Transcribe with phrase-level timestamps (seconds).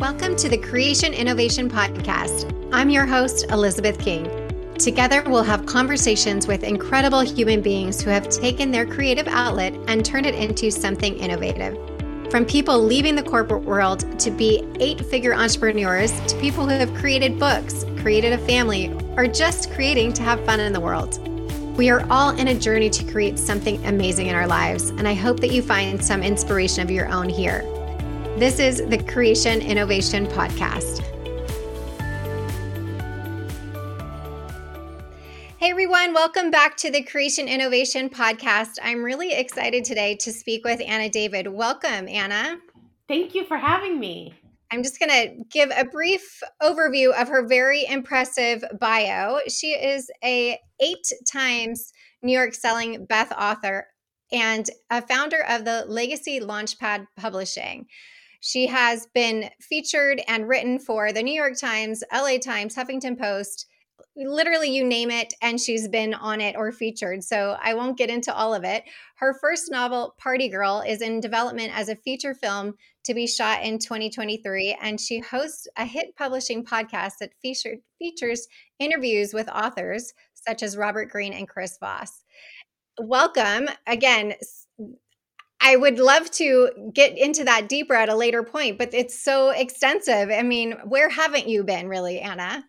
[0.00, 2.70] Welcome to the Creation Innovation Podcast.
[2.72, 4.30] I'm your host, Elizabeth King.
[4.78, 10.04] Together, we'll have conversations with incredible human beings who have taken their creative outlet and
[10.04, 11.76] turned it into something innovative.
[12.30, 16.94] From people leaving the corporate world to be eight figure entrepreneurs to people who have
[16.94, 21.18] created books, created a family, or just creating to have fun in the world.
[21.76, 25.14] We are all in a journey to create something amazing in our lives, and I
[25.14, 27.64] hope that you find some inspiration of your own here.
[28.38, 31.00] This is the Creation Innovation Podcast.
[35.58, 38.78] Hey everyone, welcome back to the Creation Innovation Podcast.
[38.80, 41.48] I'm really excited today to speak with Anna David.
[41.48, 42.60] Welcome, Anna.
[43.08, 44.34] Thank you for having me.
[44.70, 49.40] I'm just going to give a brief overview of her very impressive bio.
[49.48, 50.96] She is a 8
[51.28, 53.88] times New York selling Beth author
[54.30, 57.86] and a founder of the Legacy Launchpad Publishing.
[58.40, 63.66] She has been featured and written for the New York Times, LA Times, Huffington Post,
[64.16, 67.22] literally you name it, and she's been on it or featured.
[67.22, 68.84] So I won't get into all of it.
[69.16, 73.62] Her first novel, Party Girl, is in development as a feature film to be shot
[73.62, 78.46] in 2023, and she hosts a hit publishing podcast that featured, features
[78.78, 82.22] interviews with authors such as Robert Greene and Chris Voss.
[83.00, 84.34] Welcome again.
[85.60, 89.50] I would love to get into that deeper at a later point, but it's so
[89.50, 90.30] extensive.
[90.30, 92.64] I mean, where haven't you been really, Anna?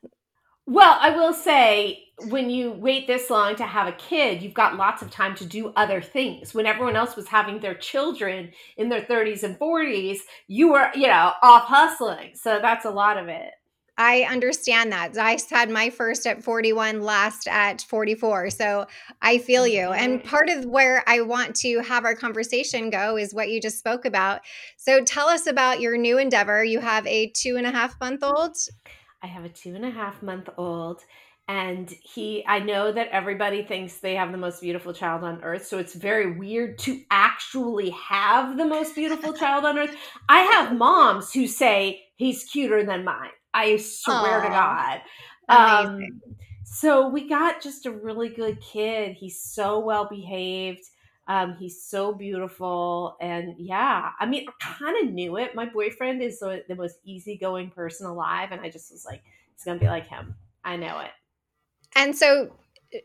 [0.66, 4.76] Well, I will say when you wait this long to have a kid, you've got
[4.76, 6.54] lots of time to do other things.
[6.54, 11.08] When everyone else was having their children in their 30s and 40s, you were, you
[11.08, 12.32] know, off hustling.
[12.36, 13.52] So that's a lot of it.
[14.00, 15.18] I understand that.
[15.18, 18.50] I had my first at 41, last at 44.
[18.50, 18.88] So
[19.22, 19.92] I feel you.
[19.92, 20.28] And mm-hmm.
[20.30, 24.06] part of where I want to have our conversation go is what you just spoke
[24.06, 24.40] about.
[24.78, 26.64] So tell us about your new endeavor.
[26.64, 28.56] You have a two and a half month old.
[29.22, 31.02] I have a two and a half month old.
[31.50, 35.66] And he, I know that everybody thinks they have the most beautiful child on earth.
[35.66, 39.94] So it's very weird to actually have the most beautiful child on earth.
[40.30, 43.32] I have moms who say he's cuter than mine.
[43.54, 44.44] I swear Aww.
[44.44, 45.02] to God.
[45.50, 46.22] Um,
[46.64, 49.16] so we got just a really good kid.
[49.16, 50.84] He's so well behaved.
[51.28, 53.18] Um, he's so beautiful.
[53.22, 55.54] And yeah, I mean, I kind of knew it.
[55.54, 58.50] My boyfriend is the, the most easygoing person alive.
[58.52, 59.22] And I just was like,
[59.54, 60.36] it's going to be like him.
[60.64, 61.12] I know it.
[61.96, 62.56] And so,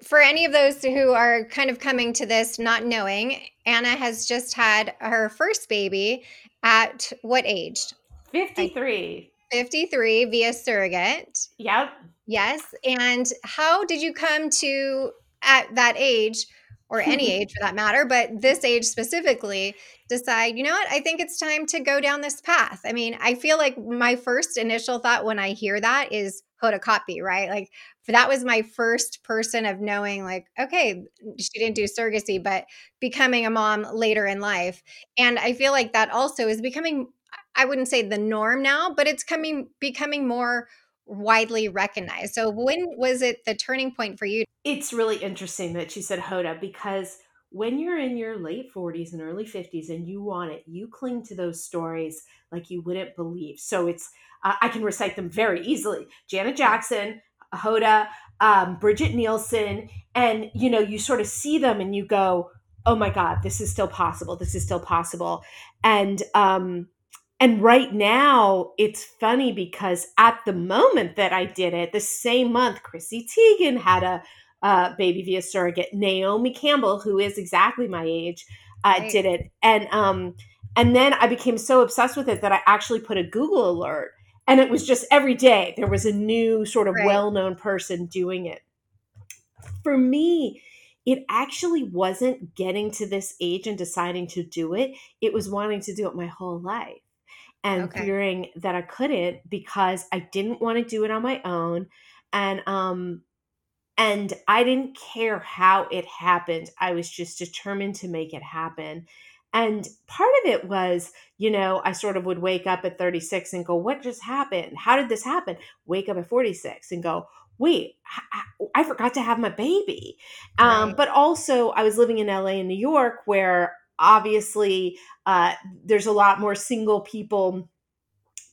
[0.03, 4.26] for any of those who are kind of coming to this not knowing, Anna has
[4.26, 6.25] just had her first baby
[6.62, 7.93] at what age?
[8.32, 9.31] 53.
[9.55, 11.47] 53 via surrogate.
[11.59, 11.91] Yep.
[12.27, 12.61] Yes.
[12.85, 16.47] And how did you come to, at that age,
[16.89, 19.77] or any age for that matter, but this age specifically,
[20.09, 22.81] decide, you know what, I think it's time to go down this path.
[22.85, 26.81] I mean, I feel like my first initial thought when I hear that is Hoda
[26.81, 27.49] Kotb, right?
[27.49, 27.71] Like
[28.09, 31.05] that was my first person of knowing, like, okay,
[31.39, 32.67] she didn't do surrogacy, but
[33.01, 34.83] becoming a mom later in life.
[35.17, 37.09] And I feel like that also is becoming
[37.57, 40.69] I wouldn't say the norm now, but it's coming becoming more
[41.07, 42.35] widely recognized.
[42.35, 44.45] So when was it the turning point for you?
[44.65, 47.19] It's really interesting that you said Hoda because
[47.51, 51.23] when you're in your late 40s and early 50s and you want it, you cling
[51.27, 53.59] to those stories like you wouldn't believe.
[53.59, 54.11] So it's
[54.43, 56.07] uh, I can recite them very easily.
[56.29, 57.21] Janet Jackson,
[57.55, 58.09] Hoda,
[58.41, 62.51] um, Brigitte Nielsen, and you know you sort of see them and you go,
[62.85, 64.37] "Oh my God, this is still possible.
[64.37, 65.43] This is still possible."
[65.83, 66.89] And um,
[67.44, 72.50] and right now, it's funny because at the moment that I did it, the same
[72.50, 74.22] month, Chrissy Teigen had a
[74.62, 75.93] uh, baby via surrogate.
[75.93, 78.47] Naomi Campbell, who is exactly my age,
[78.82, 79.12] uh, right.
[79.12, 80.37] did it, and um,
[80.75, 84.12] and then I became so obsessed with it that I actually put a Google alert,
[84.47, 87.05] and it was just every day there was a new sort of right.
[87.05, 88.62] well-known person doing it.
[89.82, 90.62] For me,
[91.05, 95.82] it actually wasn't getting to this age and deciding to do it; it was wanting
[95.82, 97.00] to do it my whole life
[97.65, 98.05] and okay.
[98.05, 101.88] fearing that I couldn't because I didn't want to do it on my own
[102.33, 103.23] and um
[103.97, 106.71] and I didn't care how it happened.
[106.81, 109.06] I was just determined to make it happen.
[109.53, 113.53] And part of it was, you know, I sort of would wake up at 36
[113.53, 114.77] and go, What just happened?
[114.77, 115.56] How did this happen?
[115.87, 117.94] Wake up at 46 and go, Wait,
[118.75, 120.17] I forgot to have my baby.
[120.59, 120.83] Um, right.
[120.83, 125.55] Um, but also, I was living in LA and New York where obviously uh,
[125.85, 127.69] there's a lot more single people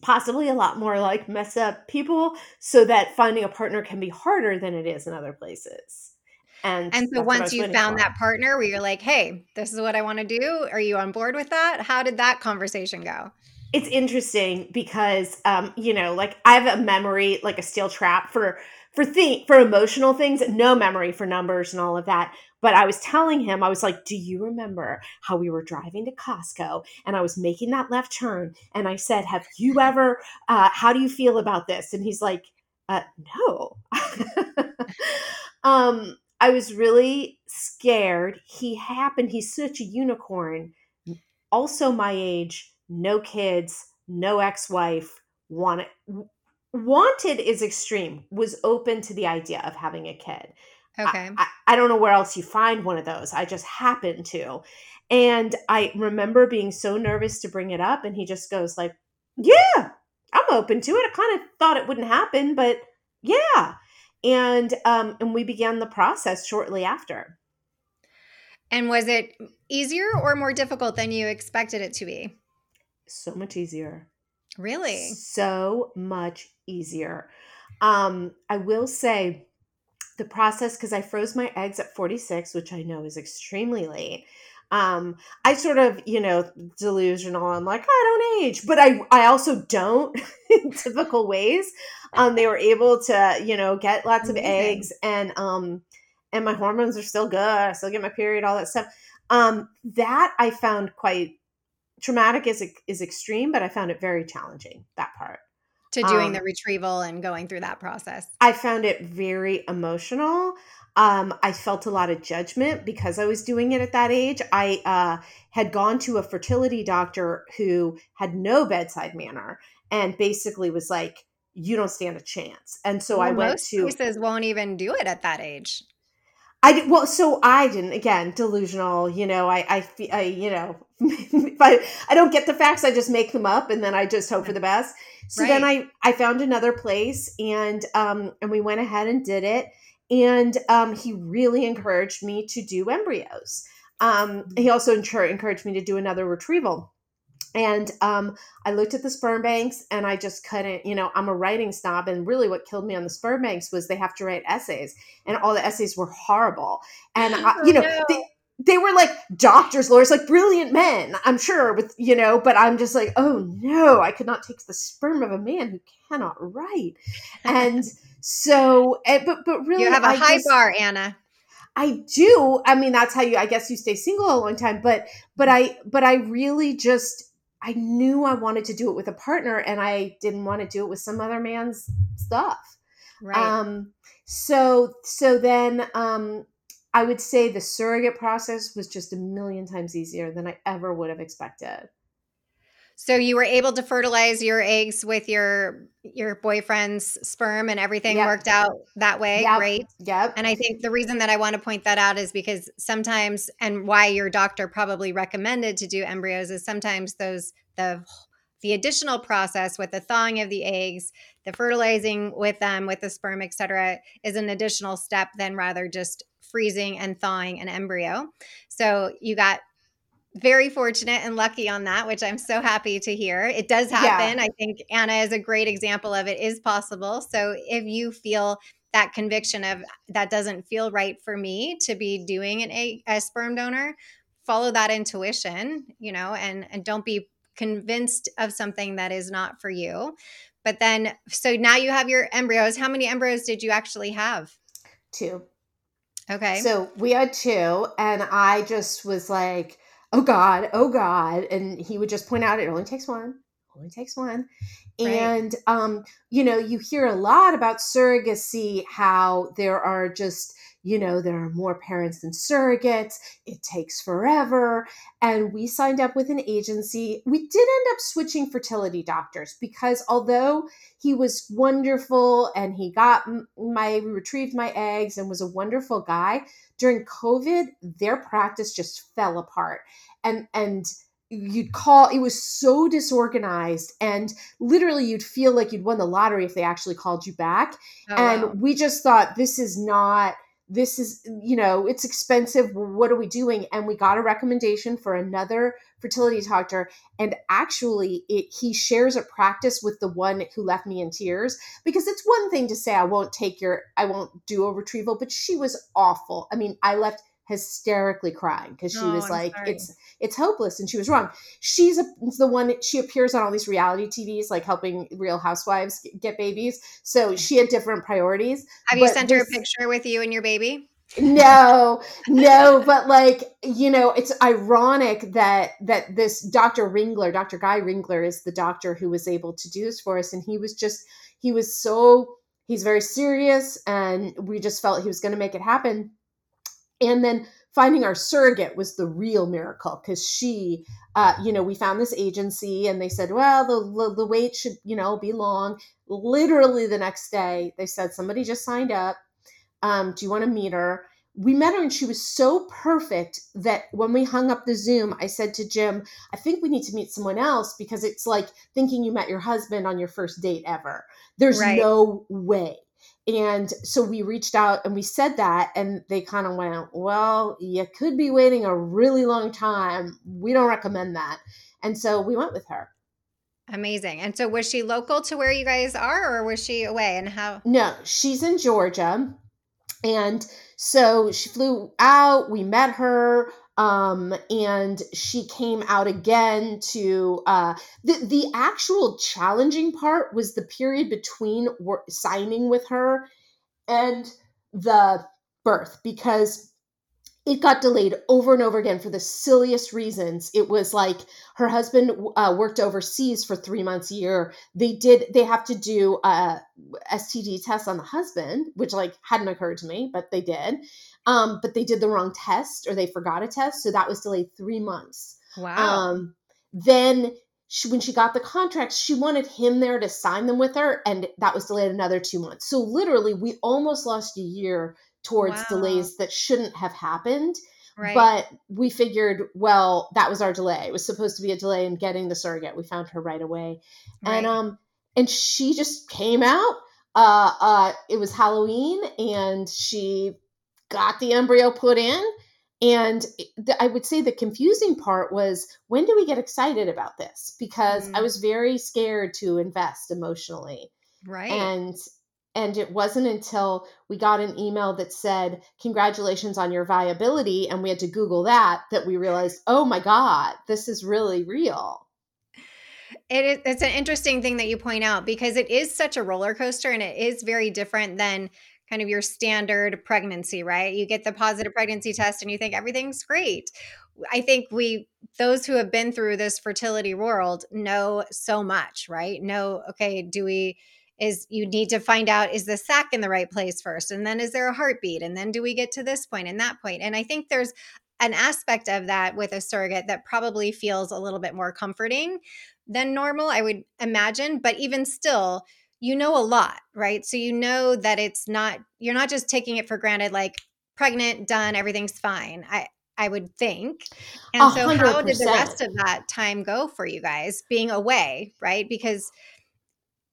[0.02, 4.10] possibly a lot more like mess up people so that finding a partner can be
[4.10, 6.14] harder than it is in other places
[6.64, 8.04] and and so once you found for.
[8.04, 10.98] that partner where you're like hey this is what i want to do are you
[10.98, 13.32] on board with that how did that conversation go
[13.74, 18.32] it's interesting because um, you know, like I have a memory like a steel trap
[18.32, 18.60] for
[18.94, 22.36] for thing for emotional things, no memory for numbers and all of that.
[22.62, 26.06] But I was telling him, I was like, Do you remember how we were driving
[26.06, 28.56] to Costco and I was making that left turn?
[28.74, 31.94] And I said, Have you ever, uh, how do you feel about this?
[31.94, 32.46] And he's like,
[32.90, 33.02] uh,
[33.38, 33.78] No.
[35.64, 38.40] um, I was really scared.
[38.46, 40.74] He happened, he's such a unicorn,
[41.52, 45.88] also my age, no kids, no ex wife, wanted,
[46.74, 50.54] wanted is extreme, was open to the idea of having a kid.
[51.00, 51.30] Okay.
[51.38, 53.34] I, I, don't know where else you find one of those.
[53.34, 54.62] I just happened to.
[55.10, 58.04] And I remember being so nervous to bring it up.
[58.04, 58.94] And he just goes like,
[59.38, 59.90] yeah,
[60.34, 61.12] I'm open to it.
[61.12, 62.78] I kind of thought it wouldn't happen, but
[63.22, 63.76] yeah.
[64.24, 67.40] And um, and we began the process shortly after.
[68.70, 69.36] And was it
[69.70, 72.38] easier or more difficult than you expected it to be?
[73.08, 74.08] So much easier.
[74.58, 75.10] Really?
[75.14, 77.30] So much easier.
[77.82, 79.48] Um, I will say
[80.18, 84.26] the process because I froze my eggs at 46, which I know is extremely late.
[84.72, 87.46] Um, I sort of, you know, delusional.
[87.46, 90.18] I'm like, I don't age, but I, I also don't
[90.50, 91.72] in typical ways.
[92.14, 94.46] Um, they were able to, you know, get lots Amazing.
[94.46, 95.82] of eggs and, um,
[96.32, 97.40] and my hormones are still good.
[97.40, 98.88] I still get my period, all that stuff.
[99.30, 101.36] Um, that I found quite
[102.02, 105.40] traumatic is is extreme, but I found it very challenging that part
[105.92, 108.28] to doing um, the retrieval and going through that process?
[108.40, 110.54] I found it very emotional.
[110.96, 114.42] Um, I felt a lot of judgment because I was doing it at that age.
[114.52, 119.60] I uh, had gone to a fertility doctor who had no bedside manner
[119.90, 123.84] and basically was like, "You don't stand a chance." And so well, I went to
[123.84, 125.84] places won't even do it at that age.
[126.64, 127.94] I did well, so I didn't.
[127.94, 129.10] Again, delusional.
[129.10, 131.80] You know, I, I, I you know, if I,
[132.10, 134.46] I don't get the facts, I just make them up, and then I just hope
[134.46, 134.96] for the best.
[135.28, 135.50] So right.
[135.50, 139.70] then I, I found another place, and um, and we went ahead and did it,
[140.12, 143.66] and um, he really encouraged me to do embryos.
[144.00, 144.72] Um, he mm-hmm.
[144.72, 146.94] also encouraged me to do another retrieval.
[147.54, 151.30] And um, I looked at the sperm banks and I just couldn't, you know, I'm
[151.30, 152.08] a writing snob.
[152.08, 154.96] And really what killed me on the sperm banks was they have to write essays
[155.26, 156.82] and all the essays were horrible.
[157.16, 158.04] And, I, oh, you know, no.
[158.08, 158.24] they,
[158.66, 162.78] they were like doctors, lawyers, like brilliant men, I'm sure, with, you know, but I'm
[162.78, 166.36] just like, oh no, I could not take the sperm of a man who cannot
[166.40, 166.94] write.
[167.44, 167.84] And
[168.22, 171.18] so, and, but, but really, you have a I high just, bar, Anna.
[171.76, 172.62] I do.
[172.66, 175.08] I mean, that's how you, I guess you stay single a long time, but,
[175.38, 177.31] but I, but I really just,
[177.64, 180.68] I knew I wanted to do it with a partner and I didn't want to
[180.68, 182.78] do it with some other man's stuff.
[183.22, 183.38] Right.
[183.38, 183.94] Um,
[184.26, 186.46] so, so then, um,
[186.94, 190.94] I would say the surrogate process was just a million times easier than I ever
[190.94, 191.88] would have expected.
[193.04, 198.18] So you were able to fertilize your eggs with your your boyfriend's sperm and everything
[198.18, 198.28] yep.
[198.28, 199.42] worked out that way.
[199.42, 199.58] Yep.
[199.58, 199.86] Great.
[200.06, 200.34] Yep.
[200.38, 203.50] And I think the reason that I want to point that out is because sometimes
[203.60, 208.06] and why your doctor probably recommended to do embryos is sometimes those the
[208.62, 211.12] the additional process with the thawing of the eggs,
[211.44, 216.22] the fertilizing with them with the sperm, etc., is an additional step than rather just
[216.52, 218.28] freezing and thawing an embryo.
[218.68, 219.62] So you got
[220.36, 223.46] very fortunate and lucky on that, which I'm so happy to hear.
[223.46, 224.38] It does happen.
[224.38, 224.46] Yeah.
[224.46, 227.22] I think Anna is a great example of it is possible.
[227.22, 228.58] So if you feel
[228.94, 233.22] that conviction of that doesn't feel right for me to be doing an a, a
[233.22, 233.96] sperm donor,
[234.46, 239.62] follow that intuition, you know, and and don't be convinced of something that is not
[239.62, 240.16] for you.
[240.64, 242.78] But then so now you have your embryos.
[242.78, 244.54] How many embryos did you actually have?
[245.12, 245.44] Two.
[246.30, 246.60] Okay.
[246.62, 249.78] So we had two and I just was like
[250.12, 251.46] oh God, oh God.
[251.46, 253.36] And he would just point out it only takes one,
[253.76, 254.48] only takes one.
[255.00, 255.10] Right.
[255.10, 260.54] And, um, you know, you hear a lot about surrogacy, how there are just,
[260.84, 263.16] you know, there are more parents than surrogates.
[263.46, 264.88] It takes forever.
[265.22, 267.22] And we signed up with an agency.
[267.26, 270.68] We did end up switching fertility doctors because although
[271.00, 273.24] he was wonderful and he got
[273.58, 276.42] my, retrieved my eggs and was a wonderful guy,
[276.80, 277.68] during COVID,
[278.00, 279.82] their practice just fell apart.
[280.24, 280.86] And, and,
[281.34, 286.44] you'd call it was so disorganized and literally you'd feel like you'd won the lottery
[286.44, 287.78] if they actually called you back
[288.10, 288.52] oh, and wow.
[288.56, 290.36] we just thought this is not
[290.72, 293.66] this is you know it's expensive what are we doing?
[293.74, 299.22] And we got a recommendation for another fertility doctor and actually it, he shares a
[299.22, 302.96] practice with the one who left me in tears because it's one thing to say
[302.96, 306.48] i won't take your i won't do a retrieval but she was awful.
[306.52, 309.72] I mean i left hysterically crying because she Oh, was I'm like sorry.
[309.72, 311.30] it's it's hopeless and she was wrong
[311.60, 312.06] she's a,
[312.38, 316.80] the one she appears on all these reality tvs like helping real housewives get babies
[317.04, 317.36] so mm-hmm.
[317.36, 320.88] she had different priorities Have you sent her a picture with you and your baby?
[321.20, 327.82] no no but like you know it's ironic that that this dr ringler dr guy
[327.82, 330.74] ringler is the doctor who was able to do this for us and he was
[330.74, 331.04] just
[331.40, 332.36] he was so
[332.68, 336.10] he's very serious and we just felt he was going to make it happen
[337.02, 341.76] and then finding our surrogate was the real miracle because she uh, you know we
[341.76, 345.34] found this agency and they said well the, the the wait should you know be
[345.34, 345.80] long.
[346.08, 349.18] Literally the next day they said somebody just signed up
[349.84, 351.06] um, do you want to meet her?
[351.36, 355.16] We met her and she was so perfect that when we hung up the zoom
[355.22, 356.04] i said to jim
[356.34, 359.40] i think we need to meet someone else because it's like thinking you met your
[359.40, 361.06] husband on your first date ever.
[361.38, 361.78] There's Right.
[361.78, 362.76] no way
[363.28, 367.56] and so we reached out and we said that and they kind of went well
[367.60, 371.40] you could be waiting a really long time we don't recommend that
[371.84, 372.90] and so we went with her
[373.74, 374.20] Amazing.
[374.20, 377.30] And so was she local to where you guys are or was she away and
[377.30, 379.34] how No, she's in Georgia.
[380.04, 380.46] And
[380.78, 383.52] so she flew out, we met her,
[383.82, 387.74] um, and she came out again to uh,
[388.04, 393.28] the the actual challenging part was the period between wor- signing with her
[393.88, 394.32] and
[394.74, 395.26] the
[395.64, 396.72] birth because
[397.46, 400.52] it got delayed over and over again for the silliest reasons.
[400.54, 401.18] It was like
[401.56, 404.54] her husband uh, worked overseas for three months a year.
[404.76, 405.26] They did.
[405.34, 406.60] They have to do uh,
[407.12, 410.76] STD tests on the husband, which like hadn't occurred to me, but they did.
[411.26, 414.22] Um, but they did the wrong test or they forgot a test, so that was
[414.22, 415.38] delayed three months.
[415.58, 415.78] Wow.
[415.78, 416.36] Um,
[416.74, 417.34] then
[417.68, 421.02] she, when she got the contracts, she wanted him there to sign them with her,
[421.06, 422.70] and that was delayed another two months.
[422.70, 425.66] So literally, we almost lost a year towards Wow.
[425.70, 427.56] delays that shouldn't have happened.
[427.98, 428.16] right.
[428.16, 430.86] But we figured, well, that was our delay.
[430.88, 432.76] It was supposed to be a delay in getting the surrogate.
[432.76, 433.82] We found her right away,
[434.26, 434.78] and um,
[435.16, 436.76] and she just came out.
[437.14, 440.34] Uh, uh, it was Halloween, and she
[440.92, 442.22] got the embryo put in.
[442.84, 443.26] And
[443.58, 447.56] the, I would say the confusing part was when do we get excited about this?
[447.60, 448.24] Because I Mm.
[448.24, 450.92] was very scared to invest emotionally
[451.28, 451.52] right.
[451.52, 451.96] and
[452.54, 457.82] and it wasn't until we got an email that said congratulations on your viability and
[457.82, 462.06] we had to google that that we realized oh my god this is really real
[463.30, 466.24] It is, it's an interesting thing that you point out because it is such a
[466.24, 468.50] roller coaster and it is very different than
[468.92, 470.94] kind of your standard pregnancy, right?
[470.94, 473.72] You get the positive pregnancy test and you think everything's great.
[474.32, 475.08] I think we,
[475.40, 479.42] those who have been through this fertility world, know so much, right?
[479.42, 480.78] Know, okay, do we,
[481.20, 484.12] is you need to find out is the sac in the right place first?
[484.12, 485.22] And then is there a heartbeat?
[485.22, 487.02] And then do we get to this point and that point?
[487.02, 487.72] And I think there's
[488.20, 492.40] an aspect of that with a surrogate that probably feels a little bit more comforting
[492.88, 494.60] than normal, I would imagine.
[494.60, 495.64] But even still,
[496.02, 497.24] you know a lot, right?
[497.24, 500.56] So you know that it's not, you're not just taking it for granted, like
[500.98, 502.66] pregnant, done, everything's fine.
[502.70, 504.08] I, I would think.
[504.54, 507.92] And A so, how did the rest of that time go for you guys being
[507.92, 508.90] away, right?
[508.90, 509.32] Because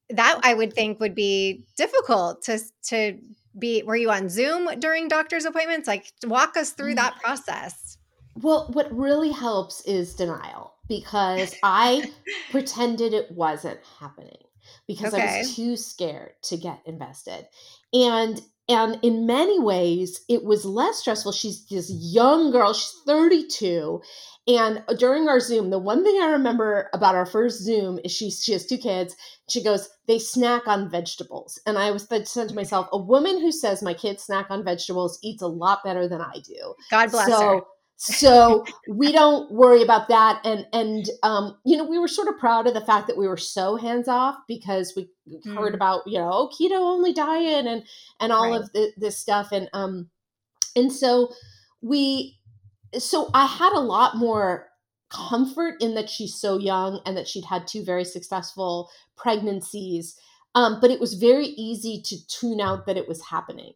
[0.08, 3.18] that I would think would be difficult to to
[3.58, 3.82] be.
[3.82, 5.86] Were you on Zoom during doctor's appointments?
[5.86, 6.96] Like, walk us through mm.
[6.96, 7.98] that process.
[8.40, 12.10] well what really helps is denial because i
[12.50, 14.47] pretended it wasn't happening
[14.88, 17.46] because i was too scared to get invested.
[17.92, 18.40] And
[18.70, 21.32] and in many ways it was less stressful.
[21.32, 24.00] She's this young girl she's 32
[24.48, 28.30] and during our zoom the one thing i remember about our first zoom is she
[28.30, 29.14] she has two kids.
[29.48, 31.60] She goes they snack on vegetables.
[31.66, 35.18] And i was said to myself a woman who says my kids snack on vegetables
[35.22, 36.74] eats a lot better than i do.
[36.90, 37.60] God bless so her.
[38.00, 42.38] So we don't worry about that and and um you know we were sort of
[42.38, 45.08] proud of the fact that we were so hands off because we
[45.54, 45.76] heard Mm.
[45.76, 47.82] about you know oh, keto only diet and
[48.20, 48.60] and all Right.
[48.62, 50.08] of the, this stuff and um
[50.76, 51.32] and so
[51.82, 52.38] we
[52.98, 54.68] so i had a lot more
[55.10, 60.16] comfort in that she's so young and that she'd had two very successful pregnancies
[60.54, 63.72] um but it was very easy to tune out that it was happening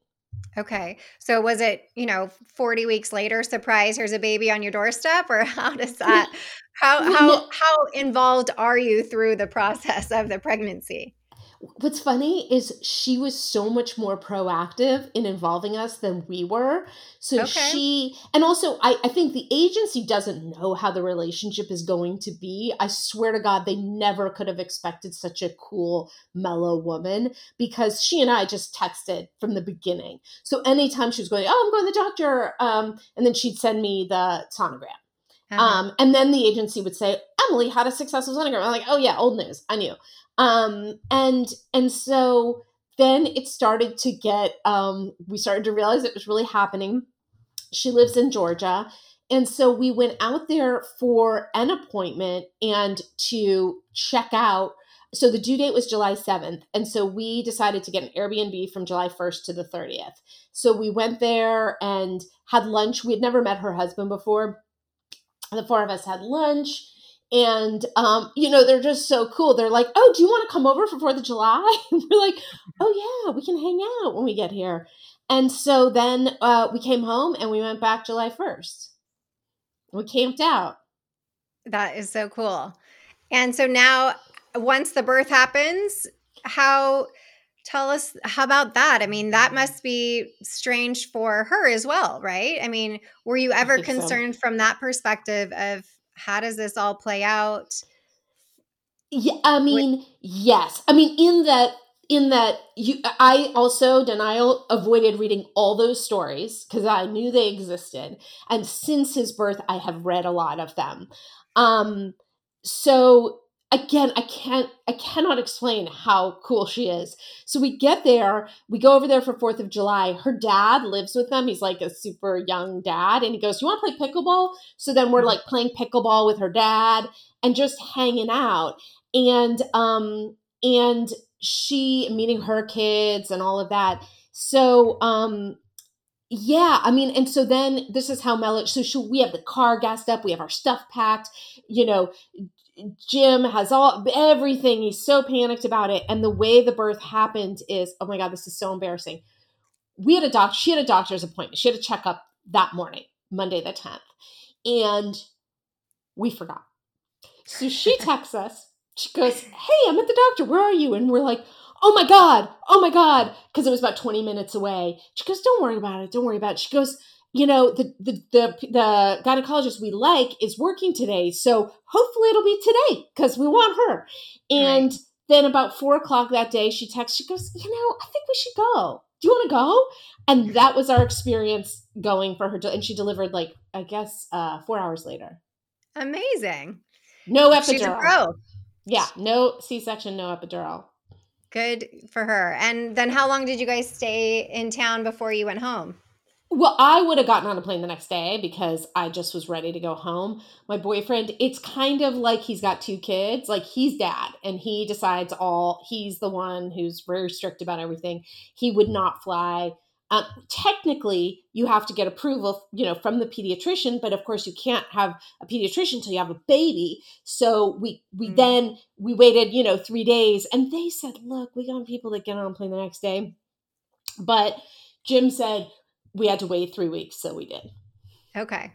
[0.56, 0.99] Okay.
[1.18, 5.30] So was it, you know, 40 weeks later, surprise, here's a baby on your doorstep?
[5.30, 6.30] Or how does that
[6.75, 11.14] how how how involved are you through the process of the pregnancy?
[11.78, 16.87] What's funny is she was so much more proactive in involving us than we were.
[17.21, 17.47] So Okay.
[17.47, 22.19] she, and also, I, I think the agency doesn't know how the relationship is going
[22.21, 22.75] to be.
[22.81, 28.02] I swear to God, they never could have expected such a cool, mellow woman because
[28.02, 30.19] she and I just texted from the beginning.
[30.42, 33.59] So anytime she was going, Oh, I'm going to the doctor, um, and then she'd
[33.59, 34.99] send me the sonogram.
[35.52, 35.62] Uh-huh.
[35.62, 37.19] Um, and then the agency would say,
[37.52, 38.62] Emily had a successful sonogram.
[38.62, 39.64] I'm like, oh yeah, old news.
[39.68, 39.94] I knew.
[40.38, 42.64] Um, and and so
[42.99, 47.02] then it started to get um, we started to realize it was really happening.
[47.73, 48.90] She lives in Georgia.
[49.30, 54.73] And so we went out there for an appointment and to check out.
[55.14, 56.62] So the due date was July 7th.
[56.75, 60.21] And so we decided to get an Airbnb from July 1st to the 30th.
[60.52, 63.04] So we went there and had lunch.
[63.04, 64.62] We had never met her husband before
[65.50, 66.91] the four of us had lunch
[67.33, 70.53] and um, you know they're just so cool they're like oh do you want to
[70.53, 72.35] come over for fourth of july and we're like
[72.81, 74.87] oh yeah we can hang out when we get here
[75.31, 78.89] and so then uh, we came home and we went back july 1st
[79.93, 80.77] we camped out
[81.67, 82.77] that is so cool.
[83.31, 84.15] And so now,
[84.55, 86.07] once the birth happens,
[86.45, 87.07] how
[87.65, 89.01] tell us how about that?
[89.03, 92.59] I mean, that must be strange for her as well, right?
[92.61, 93.93] I mean, were you ever think so.
[93.93, 95.85] concerned from that perspective of
[96.25, 97.83] how does this all play out?
[99.11, 100.83] yeah i mean yes.
[100.88, 101.73] I mean in that
[102.09, 107.49] in that you i also denial avoided reading all those stories because i knew they
[107.52, 108.17] existed.
[108.49, 111.09] And since his birth i have read a lot of them.
[111.57, 112.14] Um
[112.64, 113.41] so
[113.73, 117.17] again i can't i cannot explain how cool she is.
[117.47, 120.12] So we get there we go over there for fourth of july.
[120.12, 121.49] Her dad lives with them.
[121.49, 124.50] He's like a super young dad and he goes you want to play pickleball?
[124.76, 127.09] So then we're like playing pickleball with her dad
[127.43, 128.75] and just hanging out.
[129.14, 131.09] And um and
[131.41, 134.05] she meeting her kids and all of that.
[134.33, 135.57] So um
[136.35, 139.43] yeah i mean and so then this is how mellow so she, we have the
[139.47, 141.29] car gassed up we have our stuff packed
[141.69, 142.11] you know
[143.09, 147.59] jim has all everything he's so panicked about it and the way the birth happened
[147.69, 149.21] is oh my god this is so embarrassing
[149.99, 153.05] we had a doc she had a doctor's appointment she had a checkup that morning
[153.31, 154.00] monday the 10th
[154.64, 155.17] and
[156.17, 156.64] we forgot
[157.45, 160.50] so she texts us she goes, Hey, I'm at the doctor.
[160.50, 160.95] Where are you?
[160.95, 161.45] And we're like,
[161.83, 162.49] Oh my God.
[162.69, 163.35] Oh my God.
[163.52, 164.99] Because it was about 20 minutes away.
[165.14, 166.12] She goes, Don't worry about it.
[166.12, 166.59] Don't worry about it.
[166.59, 166.99] She goes,
[167.35, 171.31] You know, the, the, the, the gynecologist we like is working today.
[171.31, 174.07] So hopefully it'll be today because we want her.
[174.51, 174.99] And Right.
[175.29, 178.35] then about four o'clock that day, she texts, She goes, You know, I think we
[178.35, 179.03] should go.
[179.23, 179.87] Do you want to go?
[180.29, 182.59] And that was our experience going for her.
[182.59, 185.40] de- And she delivered, like, I guess, uh, four hours later.
[185.97, 186.81] Amazing.
[187.27, 187.64] No epidural.
[187.64, 188.35] She's a pro.
[188.85, 190.85] Yeah, no C section, no epidural.
[191.51, 192.55] Good for her.
[192.59, 195.95] And then how long did you guys stay in town before you went home?
[196.55, 199.49] Well, I would have gotten on a plane the next day because I just was
[199.49, 200.43] ready to go home.
[200.69, 203.49] My boyfriend, it's kind of like he's got two kids.
[203.49, 208.25] Like he's dad and he decides all, he's the one who's very strict about everything.
[208.55, 209.73] He would not fly.
[210.11, 214.47] Um, technically, you have to get approval, you know, from the pediatrician, but of course,
[214.47, 217.03] you can't have a pediatrician until you have a baby.
[217.25, 218.37] So we we Mm.
[218.37, 222.27] then we waited, you know, three days, and they said, "Look, we got people that
[222.27, 223.37] get on a plane the next day,"
[224.19, 224.57] but
[225.05, 225.69] Jim said
[226.14, 227.70] we had to wait three weeks, so we did.
[228.37, 228.72] Okay.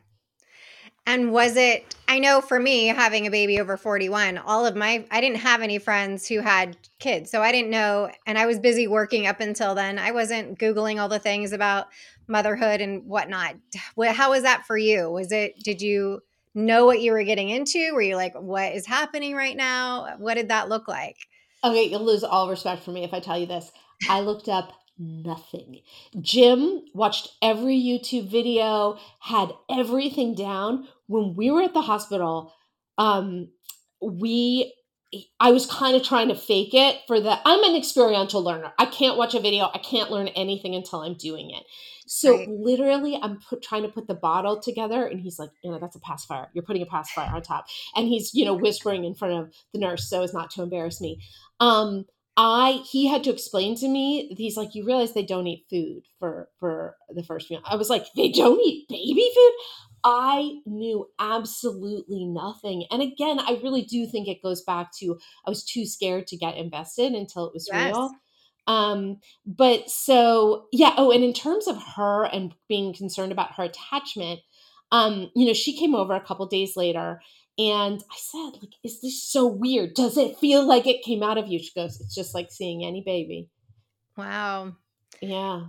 [1.06, 5.06] And was it, I know for me, having a baby over 41, all of my,
[5.10, 7.32] I didn't have any friends who had kids.
[7.32, 8.12] So I didn't know.
[8.26, 10.00] And I was busy working up until then.
[10.00, 11.88] I wasn't Googling all the things about
[12.28, 13.56] motherhood and whatnot.
[13.98, 15.10] Wh- How was that for you?
[15.10, 16.20] Was it, did you
[16.54, 17.94] know what you were getting into?
[17.94, 20.16] Were you like, what is happening right now?
[20.18, 21.16] What did that look like?
[21.64, 23.72] Okay, you'll lose all respect for me if I tell you this.
[24.10, 25.82] I looked up nothing.
[26.22, 30.88] Jim watched every YouTube video, had everything down.
[31.08, 32.54] When we were at the hospital,
[32.98, 33.50] um,
[34.02, 34.74] we
[35.40, 38.74] I was kind of trying to fake it for the I'm an experiential learner.
[38.78, 39.70] I can't watch a video.
[39.74, 41.64] I can't learn anything until I'm doing it.
[42.06, 42.50] So Right.
[42.50, 45.96] literally I'm put, trying to put the bottle together and he's like, "You know, that's
[45.96, 46.50] a pacifier.
[46.54, 49.80] You're putting a pacifier on top." And he's, you know, whispering in front of the
[49.80, 51.22] nurse so as not to embarrass me.
[51.62, 52.06] Um
[52.38, 56.04] I he had to explain to me he's like you realize they don't eat food
[56.20, 57.62] for for the first meal.
[57.66, 59.52] I was like they don't eat baby food.
[60.04, 62.86] I knew absolutely nothing.
[62.92, 66.38] And again, I really do think it goes back to I was too scared to
[66.38, 67.98] get invested until it was Yes.
[67.98, 68.12] real.
[68.68, 73.64] Um but so yeah, oh and in terms of her and being concerned about her
[73.64, 74.42] attachment,
[74.92, 77.22] um you know, she came over a couple days later
[77.58, 79.96] And I said, like, is this so weird?
[79.96, 81.58] Does it feel like it came out of you?
[81.58, 83.50] She goes, it's just like seeing any baby.
[84.16, 84.76] Wow.
[85.22, 85.66] Yeah.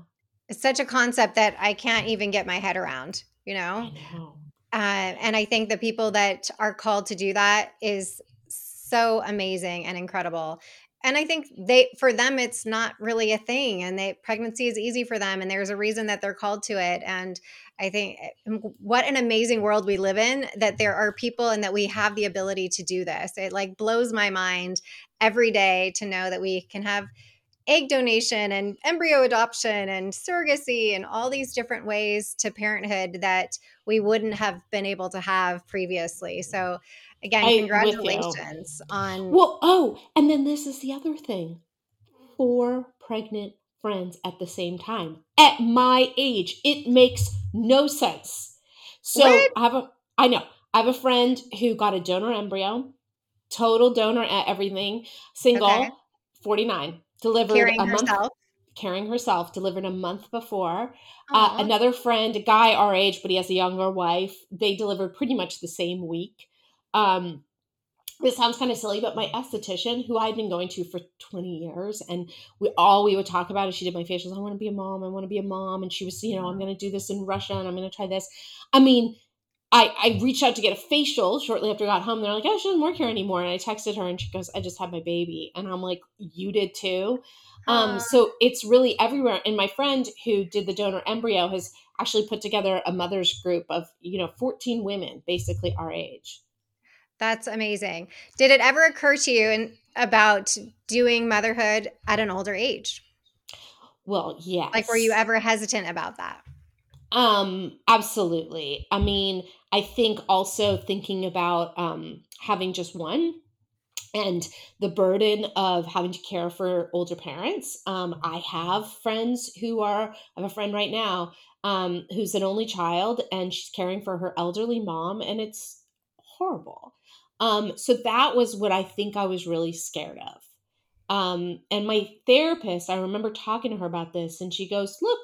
[0.49, 3.91] It's such a concept that I can't even get my head around, you know?
[3.91, 4.35] I know.
[4.73, 9.87] Uh, and I think the people that are called to do that is so amazing
[9.87, 10.61] and incredible.
[11.05, 14.77] And I think they for them it's not really a thing and they pregnancy is
[14.77, 17.41] easy for them and there's a reason that they're called to it and
[17.81, 21.63] I think eh, what an amazing world we live in that there are people and
[21.63, 23.39] that we have the ability to do this.
[23.39, 24.81] It like blows my mind
[25.21, 27.07] every day to know that we can have
[27.69, 33.59] egg donation and embryo adoption and surrogacy and all these different ways to parenthood that
[33.85, 36.41] we wouldn't have been able to have previously.
[36.41, 36.79] So
[37.23, 41.61] again, I- congratulations on Well, oh, and then this is the other thing.
[42.37, 45.25] Four pregnant friends at the same time.
[45.39, 48.57] At my age, it makes no sense.
[49.03, 49.53] So What?
[49.57, 50.43] I have a I know.
[50.75, 52.93] I have a friend who got a donor embryo,
[53.51, 55.91] total donor at everything, single, Okay.
[56.43, 58.33] 49, delivered carrying a month herself.
[58.77, 60.95] carrying herself, delivered a month before.
[61.33, 64.37] Uh, another friend, a guy our age, but he has a younger wife.
[64.51, 66.48] They delivered pretty much the same week.
[66.95, 67.45] Um,
[68.21, 71.59] this sounds kind of silly, but my esthetician, who I'd been going to for 20
[71.59, 74.37] years, and we all we would talk about is she did my facials.
[74.37, 75.05] I want to be a mom.
[75.05, 75.83] I want to be a mom.
[75.85, 77.89] And she was, you know, I'm going to do this in Russia and I'm going
[77.89, 78.29] to try this.
[78.73, 79.15] I mean,
[79.71, 82.23] I, I reached out to get a facial shortly after I got home.
[82.23, 83.43] They're like, oh, she doesn't work here anymore.
[83.43, 85.53] And I texted her and she goes, I just had my baby.
[85.55, 87.23] And I'm like, you did too?
[87.69, 89.41] Um, so it's really everywhere.
[89.45, 91.71] And my friend who did the donor embryo has
[92.01, 96.41] actually put together a mother's group of, you know, 14 women, basically our age.
[97.19, 98.09] That's amazing.
[98.37, 103.05] Did it ever occur to you in, about doing motherhood at an older age?
[104.05, 104.71] Well, yes.
[104.73, 106.43] Like, were you ever hesitant about that?
[107.11, 108.87] Um, absolutely.
[108.91, 113.35] I mean, I think also thinking about um having just one
[114.15, 114.47] and
[114.81, 117.83] the burden of having to care for older parents.
[117.87, 121.33] Um, I have friends who are, I have a friend right now
[121.65, 125.83] um, who's an only child and she's caring for her elderly mom, and it's
[126.17, 126.95] horrible.
[127.41, 130.43] Um, so that was what I think I was really scared of.
[131.11, 135.19] Um, and my therapist, I remember talking to her about this, and she goes, Look,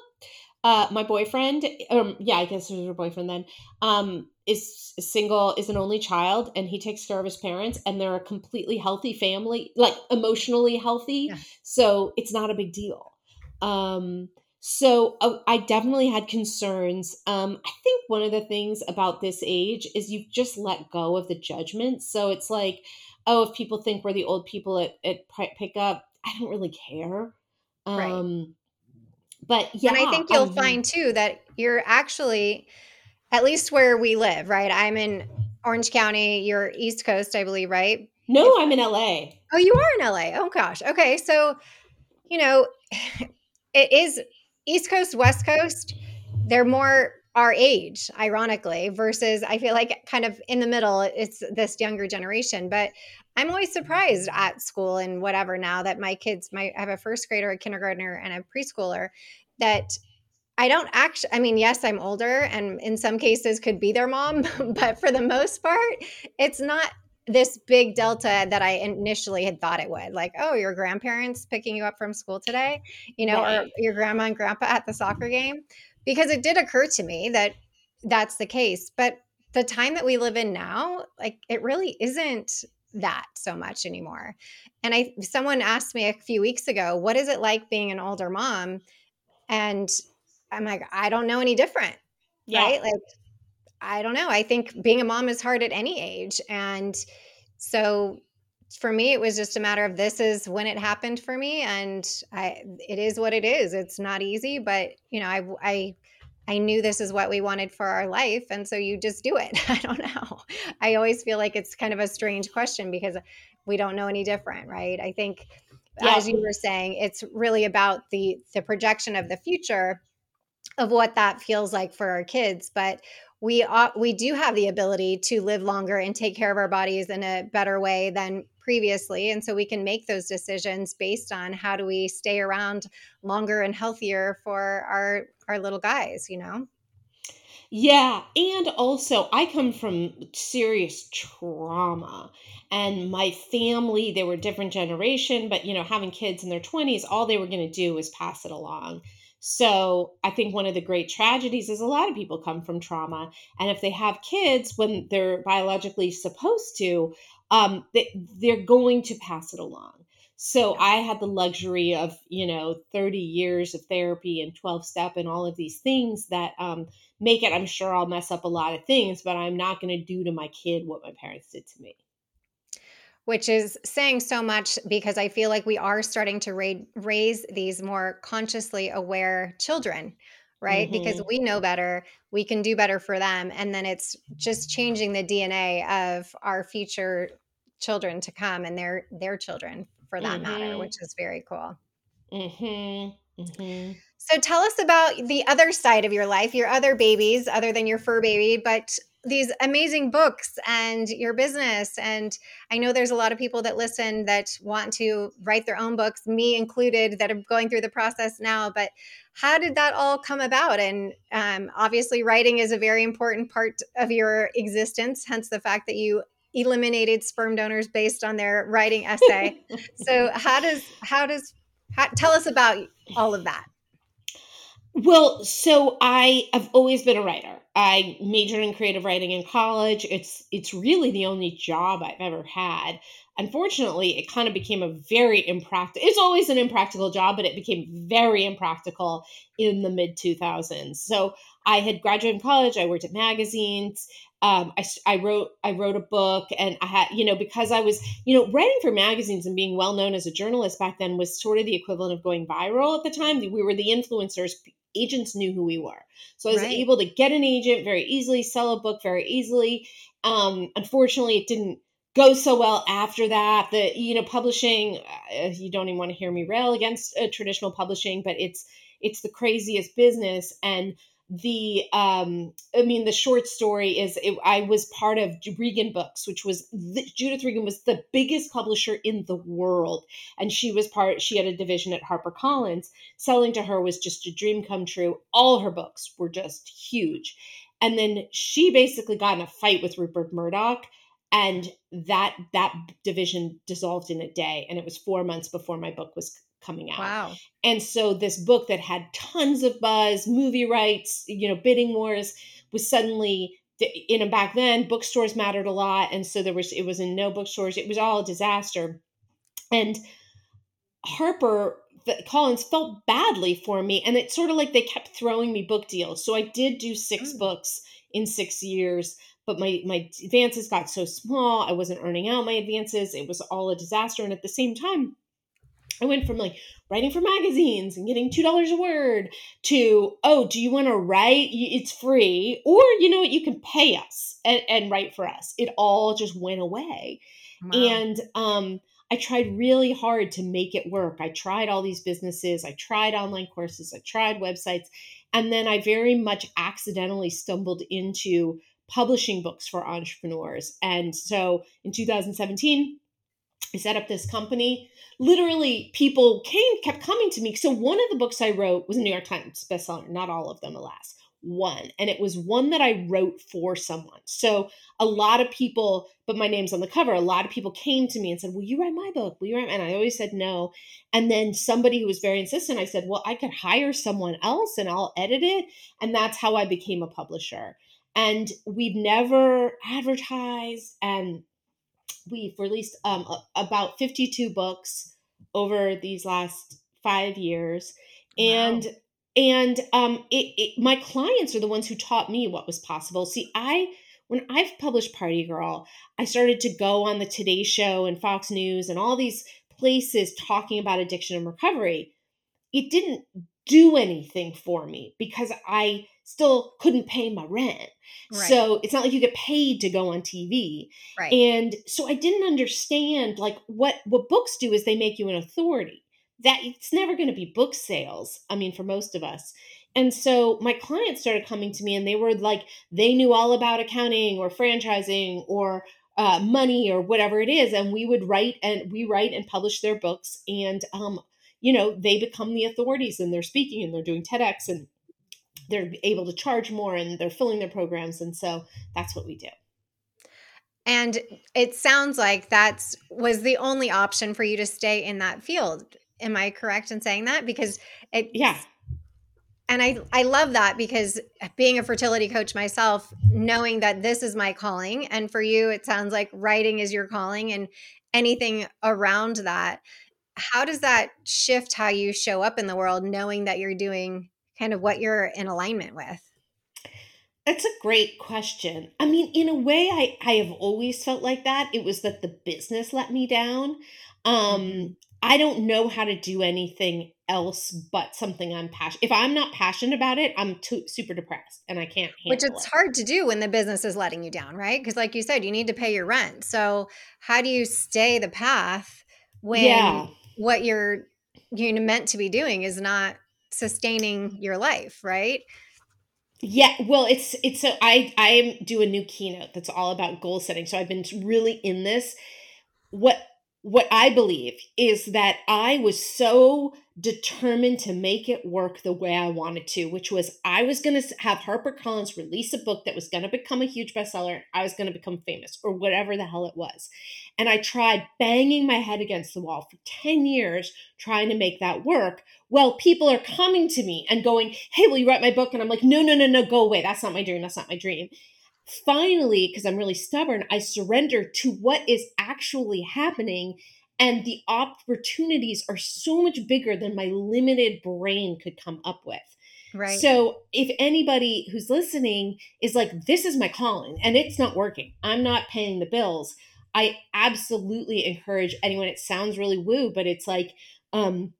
[0.63, 3.45] uh, my boyfriend, um, yeah, I guess it was her boyfriend then,
[3.83, 8.01] um, is single, is an only child, and he takes care of his parents, and
[8.01, 11.27] they're a completely healthy family, like emotionally healthy.
[11.29, 11.37] Yeah.
[11.61, 13.13] So it's not a big deal.
[13.61, 14.29] Um,
[14.67, 17.15] so uh, I definitely had concerns.
[17.27, 21.17] Um, I think one of the things about this age is you've just let go
[21.17, 22.01] of the judgment.
[22.01, 22.83] So it's like,
[23.27, 27.31] oh, if people think we're the old people at, at pickup, I don't really care.
[27.85, 28.11] Right.
[28.11, 28.55] Um,
[29.45, 32.65] but yeah, and I think you'll um, find too that you're actually,
[33.31, 34.71] at least where we live, right?
[34.71, 35.29] I'm in
[35.63, 38.09] Orange County, you're East Coast, I believe, right?
[38.27, 39.25] No, I'm in LA.
[39.53, 40.39] Oh, you are in LA.
[40.39, 40.81] Oh gosh.
[40.81, 41.17] Okay.
[41.17, 41.55] So,
[42.31, 42.65] you know,
[43.75, 44.19] it is
[44.65, 45.95] East Coast, West Coast.
[46.47, 51.43] They're more our age, ironically, versus I feel like kind of in the middle, it's
[51.51, 52.69] this younger generation.
[52.69, 52.91] But
[53.35, 57.27] I'm always surprised at school and whatever now that my kids, I have a first
[57.27, 59.09] grader, a kindergartner, and a preschooler
[59.59, 59.97] that
[60.57, 64.07] I don't actually, I mean, yes, I'm older and in some cases could be their
[64.07, 66.05] mom, but for the most part,
[66.39, 66.91] it's not
[67.27, 70.13] this big delta that I initially had thought it would.
[70.13, 72.81] Like, oh, your grandparents picking you up from school today,
[73.17, 75.61] you know, or your grandma and grandpa at the soccer game.
[76.05, 77.55] Because it did occur to me that
[78.03, 78.91] that's the case.
[78.95, 79.17] But
[79.53, 84.35] the time that we live in now, like, it really isn't that so much anymore.
[84.83, 87.99] And I, someone asked me a few weeks ago, what is it like being an
[87.99, 88.81] older mom?
[89.49, 89.89] And
[90.51, 91.95] I'm like, I don't know any different
[92.45, 92.61] Yeah.
[92.61, 92.81] right?
[92.81, 92.93] Like,
[93.81, 94.29] I don't know.
[94.29, 96.41] I think being a mom is hard at any age.
[96.49, 96.95] And
[97.57, 98.19] so
[98.79, 101.61] for me, it was just a matter of this is when it happened for me.
[101.61, 103.73] And I, it is what it is.
[103.73, 105.95] It's not easy, but you know, I, I,
[106.47, 108.45] I knew this is what we wanted for our life.
[108.49, 109.57] And so you just do it.
[109.69, 110.39] I don't know.
[110.81, 113.17] I always feel like it's kind of a strange question because
[113.65, 114.99] we don't know any different, right?
[114.99, 115.45] I think
[116.01, 116.17] Yeah.
[116.17, 120.01] as you were saying, it's really about the the projection of the future
[120.77, 123.01] of what that feels like for our kids but
[123.45, 123.63] we
[123.95, 127.23] we do have the ability to live longer and take care of our bodies in
[127.23, 131.75] a better way than previously and so we can make those decisions based on how
[131.75, 132.87] do we stay around
[133.21, 136.65] longer and healthier for our our little guys you know
[137.69, 142.31] Yeah, and also I come from serious trauma
[142.71, 147.05] and my family, they were different generation, but you know, having kids in their 20s,
[147.09, 149.01] all they were going to do was pass it along.
[149.47, 152.79] So I think one of the great tragedies is a lot of people come from
[152.79, 153.29] trauma.
[153.59, 157.13] And if they have kids when they're biologically supposed to,
[157.51, 158.09] um, they,
[158.41, 160.03] they're going to pass it along.
[160.35, 165.13] So I had the luxury of, you know, 30 years of therapy and 12 step
[165.15, 166.87] and all of these things that um,
[167.19, 169.95] make it, I'm sure I'll mess up a lot of things, but I'm not going
[169.95, 171.95] to do to my kid what my parents did to me
[173.25, 177.45] which is saying so much because I feel like we are starting to ra- raise
[177.51, 180.13] these more consciously aware children,
[180.61, 180.89] right?
[180.89, 181.03] Mm-hmm.
[181.03, 183.51] Because we know better, we can do better for them.
[183.53, 187.29] And then it's just changing the DNA of our future
[187.79, 190.51] children to come and their their children for that mm-hmm.
[190.51, 191.77] matter, which is very cool.
[192.31, 193.41] Mm-hmm.
[193.41, 193.91] Mm-hmm.
[194.17, 197.85] So tell us about the other side of your life, your other babies, other than
[197.85, 201.97] your fur baby, but these amazing books and your business.
[201.97, 202.37] And
[202.71, 205.95] I know there's a lot of people that listen that want to write their own
[205.95, 208.69] books, me included, that are going through the process now.
[208.69, 208.91] But
[209.33, 210.79] how did that all come about?
[210.79, 215.87] And um, obviously, writing is a very important part of your existence, hence the fact
[215.87, 219.59] that you eliminated sperm donors based on their writing essay.
[219.97, 221.53] so how does how does
[221.91, 222.77] how, tell us about
[223.15, 223.65] all of that?
[224.93, 227.59] Well, so I have always been a writer.
[227.75, 230.05] I majored in creative writing in college.
[230.09, 233.01] It's it's really the only job I've ever had.
[233.37, 236.07] Unfortunately, it kind of became a very impractical.
[236.07, 239.25] It's always an impractical job, but it became very impractical
[239.57, 240.95] in the mid 2000s.
[240.95, 241.33] So
[241.65, 242.77] I had graduated from college.
[242.77, 244.07] I worked at magazines.
[244.41, 247.81] Um, I, I wrote I wrote a book, and I had you know because I
[247.81, 251.17] was you know writing for magazines and being well known as a journalist back then
[251.17, 253.39] was sort of the equivalent of going viral at the time.
[253.39, 254.51] We were the influencers
[254.95, 256.05] agents knew who we were.
[256.37, 256.71] So I was right.
[256.71, 259.87] able to get an agent very easily, sell a book very easily.
[260.23, 261.79] Um, unfortunately, it didn't
[262.15, 263.69] go so well after that.
[263.71, 267.27] The you know publishing, uh, you don't even want to hear me rail against uh,
[267.31, 268.65] traditional publishing, but it's
[269.01, 270.95] it's the craziest business and
[271.29, 276.27] the um i mean the short story is it, i was part of regan books
[276.27, 280.05] which was the, judith regan was the biggest publisher in the world.
[280.37, 282.87] And she was part she had a division at harpercollins.
[283.17, 285.19] Selling to her was just a dream come true.
[285.33, 287.35] All her books were just huge.
[287.81, 290.85] And then she basically got in a fight with rupert murdoch
[291.31, 294.65] and that that division dissolved in a day.
[294.69, 296.99] And it was four months before my book was coming out.
[296.99, 297.33] Wow.
[297.63, 302.33] And so this book that had tons of buzz, movie rights, you know, bidding wars
[302.71, 306.83] was suddenly in and back then bookstores mattered a lot and so there was it
[306.83, 309.01] was in no bookstores it was all a disaster
[309.71, 309.97] and
[311.05, 311.77] harper
[312.27, 315.87] collins felt badly for me and it's sort of like they kept throwing me book
[315.87, 317.39] deals so i did do six mm.
[317.39, 317.81] books
[318.13, 322.53] in six years but my my advances got so small i wasn't earning out my
[322.53, 325.17] advances it was all a disaster and at the same time
[326.01, 326.55] I went from like
[326.89, 329.29] writing for magazines and getting $2 a word
[329.63, 331.49] to, oh, do you want to write?
[331.51, 332.61] It's free.
[332.65, 335.53] Or, you know what, you can pay us and, and write for us.
[335.57, 337.21] It all just went away.
[337.63, 337.79] Wow.
[337.79, 338.79] And um,
[339.11, 341.17] I tried really hard to make it work.
[341.19, 344.87] I tried all these businesses, I tried online courses, I tried websites.
[345.33, 350.77] And then I very much accidentally stumbled into publishing books for entrepreneurs.
[350.81, 352.99] And so in 2017,
[353.75, 354.89] I set up this company.
[355.19, 357.55] Literally people came kept coming to me.
[357.55, 360.49] So one of the books i wrote was a new york times bestseller not all
[360.49, 361.91] of them alas one.
[361.99, 364.21] And it was one that i wrote for someone.
[364.25, 367.71] So a lot of people but my name's on the cover a lot of people
[367.71, 369.39] came to me and said will you write my book?
[369.39, 370.71] Will you write and i always said no.
[371.11, 374.77] And then somebody who was very insistent i said well i could hire someone else
[374.77, 375.65] and i'll edit it.
[376.01, 377.75] And that's how i became a publisher.
[378.15, 381.43] And we've never advertised and
[382.29, 385.15] we've released um, about 52 books
[385.53, 387.93] over these last five years.
[388.37, 388.91] And wow.
[389.37, 393.25] and um it, it, my clients are the ones who taught me what was possible.
[393.25, 393.87] See i
[394.27, 395.87] when i've published party girl
[396.17, 399.45] i started to go on the today show and fox news and all these
[399.77, 402.13] places talking about addiction and recovery.
[402.73, 403.25] It didn't
[403.65, 407.89] do anything for me because i still couldn't pay my rent.
[408.33, 408.49] Right.
[408.49, 410.89] So it's not like you get paid to go on TV.
[411.17, 411.31] Right.
[411.31, 415.35] And so I didn't understand like what what books do is they make you an
[415.35, 416.03] authority.
[416.43, 418.41] That it's never going to be book sales.
[418.49, 419.53] I mean for most of us.
[419.95, 423.53] And so my clients started coming to me and they were like they knew all
[423.53, 425.85] about accounting or franchising or
[426.17, 429.81] uh, money or whatever it is and we would write and we write and publish
[429.81, 431.19] their books and um
[431.61, 434.87] you know they become the authorities and they're speaking and they're doing TEDx and
[435.69, 438.65] they're able to charge more and they're filling their programs and so
[438.95, 439.47] that's what we do.
[440.85, 441.17] And
[441.55, 445.83] it sounds like that's was the only option for you to stay in that field.
[446.21, 447.45] Am i correct in saying that?
[447.45, 447.79] Because
[448.13, 448.57] it yeah.
[449.67, 451.19] And I, I love that because
[451.55, 455.87] being a fertility coach myself, knowing that this is my calling, and for you, it
[455.87, 457.67] sounds like writing is your calling and
[458.13, 459.81] anything around that.
[460.37, 464.29] How does that shift how you show up in the world, knowing that you're doing
[464.59, 466.21] kind of what you're in alignment with?
[467.45, 468.91] That's a great question.
[468.99, 471.69] I mean, in a way, I, I have always felt like that.
[471.73, 473.75] It was that the business let me down.
[474.25, 474.93] Um, mm-hmm.
[475.21, 479.03] I don't know how to do anything else but something I'm passionate.
[479.03, 482.65] If I'm not passionate about it, I'm too super depressed and I can't Which it's
[482.65, 482.69] it.
[482.71, 484.79] hard to do when the business is letting you down, right?
[484.79, 486.43] Because like you said, you need to pay your rent.
[486.43, 489.03] So how do you stay the path
[489.41, 490.07] when yeah.
[490.37, 491.07] What you're
[491.51, 493.15] you're meant to be doing is not
[493.51, 495.41] sustaining your life, right?
[496.41, 500.39] Yeah, well, it's it's so I I do a new keynote that's all about goal
[500.39, 500.65] setting.
[500.65, 502.15] So I've been really in this.
[502.91, 503.17] What
[503.65, 509.15] what I believe is that I was so determined to make it work the way
[509.15, 512.93] I wanted to, which was I was going to have HarperCollins release a book that
[512.93, 514.43] was going to become a huge bestseller.
[514.53, 516.91] I was going to become famous or whatever the hell it was.
[517.39, 521.59] And I tried banging my head against the wall for 10 years trying to make
[521.59, 522.21] that work.
[522.51, 525.55] Well, people are coming to me and going, Hey, will you write my book?
[525.55, 526.83] And I'm like, No, no, no, no, go away.
[526.83, 527.41] That's not my dream.
[527.41, 528.09] That's not my dream
[528.85, 533.59] finally, because I'm really stubborn, I surrender to what is actually happening.
[533.97, 539.19] And the opportunities are so much bigger than my limited brain could come up with.
[539.73, 539.99] Right.
[539.99, 544.93] So if anybody who's listening is like, this is my calling and it's not working,
[545.03, 546.35] I'm not paying the bills,
[546.73, 548.87] I absolutely encourage anyone.
[548.87, 550.53] It sounds really woo, but it's like,
[550.91, 551.33] um,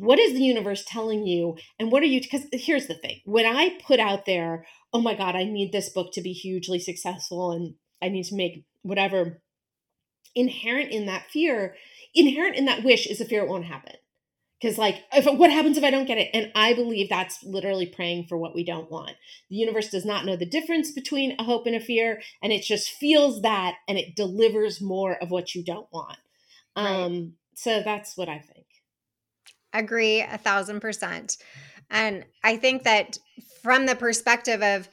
[0.00, 1.56] what is the universe telling you?
[1.78, 2.20] And what are you?
[2.20, 5.88] Because here's the thing when I put out there, oh my God, I need this
[5.88, 9.42] book to be hugely successful and I need to make whatever.
[10.34, 11.74] Inherent in that fear,
[12.14, 13.94] inherent in that wish is a fear it won't happen.
[14.60, 16.30] Because, like, if what happens if I don't get it?
[16.34, 19.12] And I believe that's literally praying for what we don't want.
[19.50, 22.62] The universe does not know the difference between a hope and a fear, and it
[22.62, 26.18] just feels that and it delivers more of what you don't want.
[26.76, 26.86] Right.
[26.86, 28.57] Um, so that's what I think.
[29.72, 31.36] Agree a thousand percent.
[31.90, 33.18] And I think that
[33.62, 34.88] from the perspective of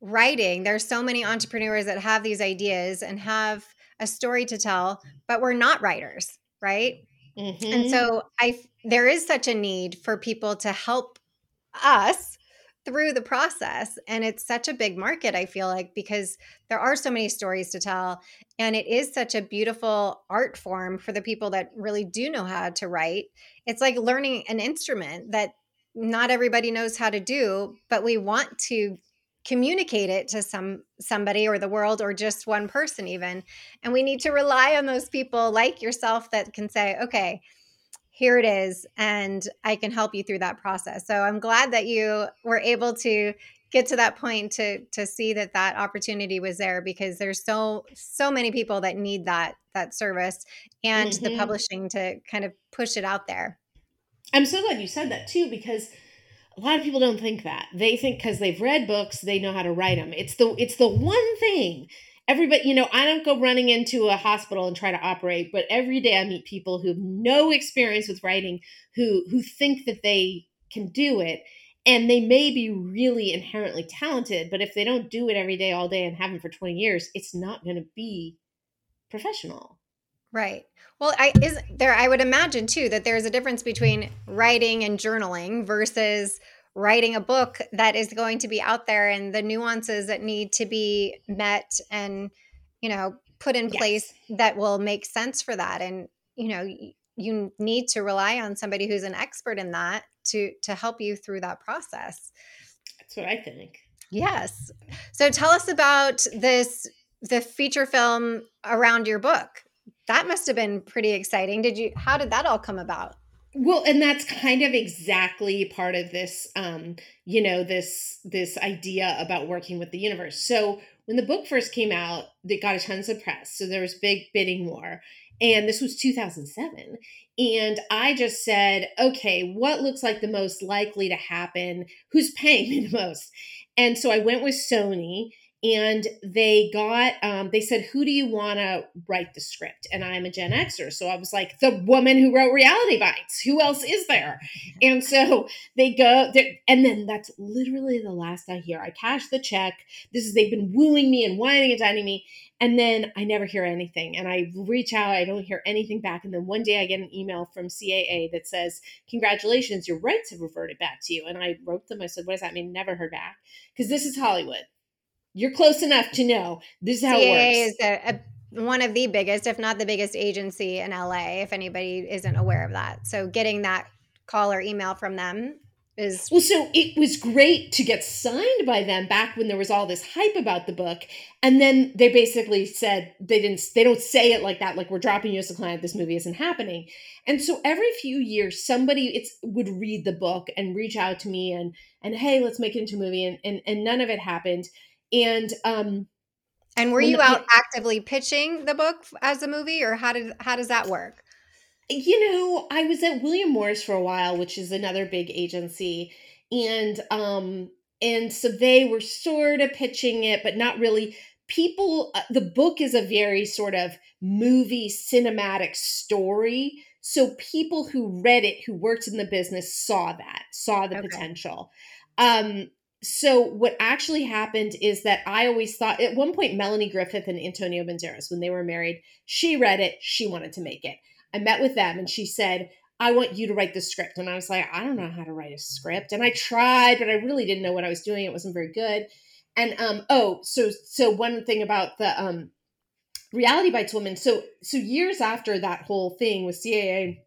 [0.00, 3.64] writing, there's so many entrepreneurs that have these ideas and have
[4.00, 7.04] a story to tell, but we're not writers, right?
[7.38, 7.72] Mm-hmm.
[7.72, 11.18] And so I there is such a need for people to help
[11.82, 12.36] us
[12.84, 16.36] through the process and it's such a big market I feel like because
[16.68, 18.20] there are so many stories to tell
[18.58, 22.44] and it is such a beautiful art form for the people that really do know
[22.44, 23.26] how to write.
[23.66, 25.50] It's like learning an instrument that
[25.94, 28.98] not everybody knows how to do, but we want to
[29.44, 33.42] communicate it to some somebody or the world or just one person even.
[33.82, 37.40] And we need to rely on those people like yourself that can say, "Okay,
[38.22, 41.86] here it is and I can help you through that process." So I'm glad that
[41.86, 43.34] you were able to
[43.72, 47.84] get to that point to to see that that opportunity was there because there's so
[47.94, 50.44] so many people that need that that service
[50.84, 51.24] and mm-hmm.
[51.24, 53.58] the publishing to kind of push it out there.
[54.32, 55.88] I'm so glad you said that too, because
[56.56, 57.66] a lot of people don't think that.
[57.74, 60.12] They think because they've read books, they know how to write them.
[60.12, 61.88] It's the it's the one thing.
[62.28, 65.64] Everybody, you know, I don't go running into a hospital and try to operate, but
[65.68, 68.60] every day I meet people who have no experience with writing,
[68.94, 71.42] who who think that they can do it,
[71.84, 75.72] and they may be really inherently talented, but if they don't do it every day,
[75.72, 78.38] all day, and haven't for twenty years, it's not going to be
[79.10, 79.78] professional.
[80.32, 80.64] Right.
[80.98, 84.98] Well, I is there I would imagine too that there's a difference between writing and
[84.98, 86.38] journaling versus
[86.74, 90.52] writing a book that is going to be out there and the nuances that need
[90.52, 92.30] to be met and
[92.80, 96.66] you know put in place that will make sense for that and you know
[97.16, 101.16] you need to rely on somebody who's an expert in that to to help you
[101.16, 102.32] through that process.
[102.98, 103.78] That's what I think.
[104.10, 104.70] Yes.
[105.12, 106.86] So tell us about this
[107.20, 109.64] the feature film around your book
[110.08, 111.62] that must have been pretty exciting.
[111.62, 113.16] Did you how did that all come about?
[113.54, 119.16] Well, and that's kind of exactly part of this um, you know, this this idea
[119.18, 120.40] about working with the universe.
[120.40, 123.56] So when the book first came out, it got a tons of press.
[123.56, 125.02] So there was big bidding war.
[125.40, 126.96] And this was 2007.
[127.36, 131.86] And I just said, okay, what looks like the most likely to happen?
[132.12, 133.30] Who's paying me the most?
[133.76, 135.30] And so I went with Sony
[135.62, 139.86] and they got um, they said who do you want to write the script?
[139.92, 143.40] And i'm a gen xer so i was like the woman who wrote reality bites.
[143.40, 144.40] Who else is there?
[144.82, 146.32] And so they go
[146.66, 148.80] and then that's literally the last i hear.
[148.80, 149.74] I cash the check.
[150.12, 152.24] This is they've been wooing me and whining and dining me
[152.60, 154.16] and then i never hear anything.
[154.16, 156.24] And i reach out i don't hear anything back.
[156.24, 160.30] And then one day i get an email from caa that says congratulations your rights
[160.30, 161.26] have reverted back to you.
[161.28, 162.02] And i wrote them.
[162.02, 162.72] I said what does that mean?
[162.72, 163.36] Never heard back.
[163.76, 164.64] Because this is hollywood
[165.34, 167.56] you're close enough to know this is how CAA it works.
[167.56, 168.18] is a, a, uh,
[168.64, 172.64] one of the biggest, if not the biggest agency in LA, if anybody isn't aware
[172.66, 173.06] of that.
[173.06, 173.86] So getting that
[174.26, 175.58] call or email from them
[175.98, 179.70] is well so it was great to get signed by them back when there was
[179.70, 181.02] all this hype about the book
[181.42, 184.98] and then they basically said they didn't they don't say it like that like we're
[184.98, 186.88] dropping you as a client this movie isn't happening
[187.26, 191.28] and so every few years somebody it's would read the book and reach out to
[191.28, 194.08] me and and hey let's make it into a movie and and, and none of
[194.08, 194.64] it happened
[195.12, 196.06] and um
[196.76, 200.56] and were you out actively pitching the book as a movie or how did how
[200.56, 201.22] does that work?
[201.90, 206.12] You know i was at william morris for a while which is another big agency
[206.50, 207.70] and um
[208.02, 211.16] and so they were sort of pitching it but not really.
[211.48, 218.22] People uh, the book is a very sort of movie cinematic story so people who
[218.22, 221.08] read it who worked in the business saw that saw the okay.
[221.08, 221.70] potential.
[222.16, 222.70] Um
[223.02, 227.38] so what actually happened is that I always thought at one point Melanie Griffith and
[227.38, 230.96] Antonio Banderas, when they were married, she read it, she wanted to make it.
[231.34, 234.18] I met with them and she said, I want you to write the script.
[234.18, 236.12] And I was like, I don't know how to write a script.
[236.12, 238.24] And I tried, but I really didn't know what I was doing.
[238.24, 239.06] It wasn't very good.
[239.56, 242.50] And um, oh, so so one thing about the um
[243.32, 244.16] reality bites woman.
[244.16, 247.18] So so years after that whole thing with CAA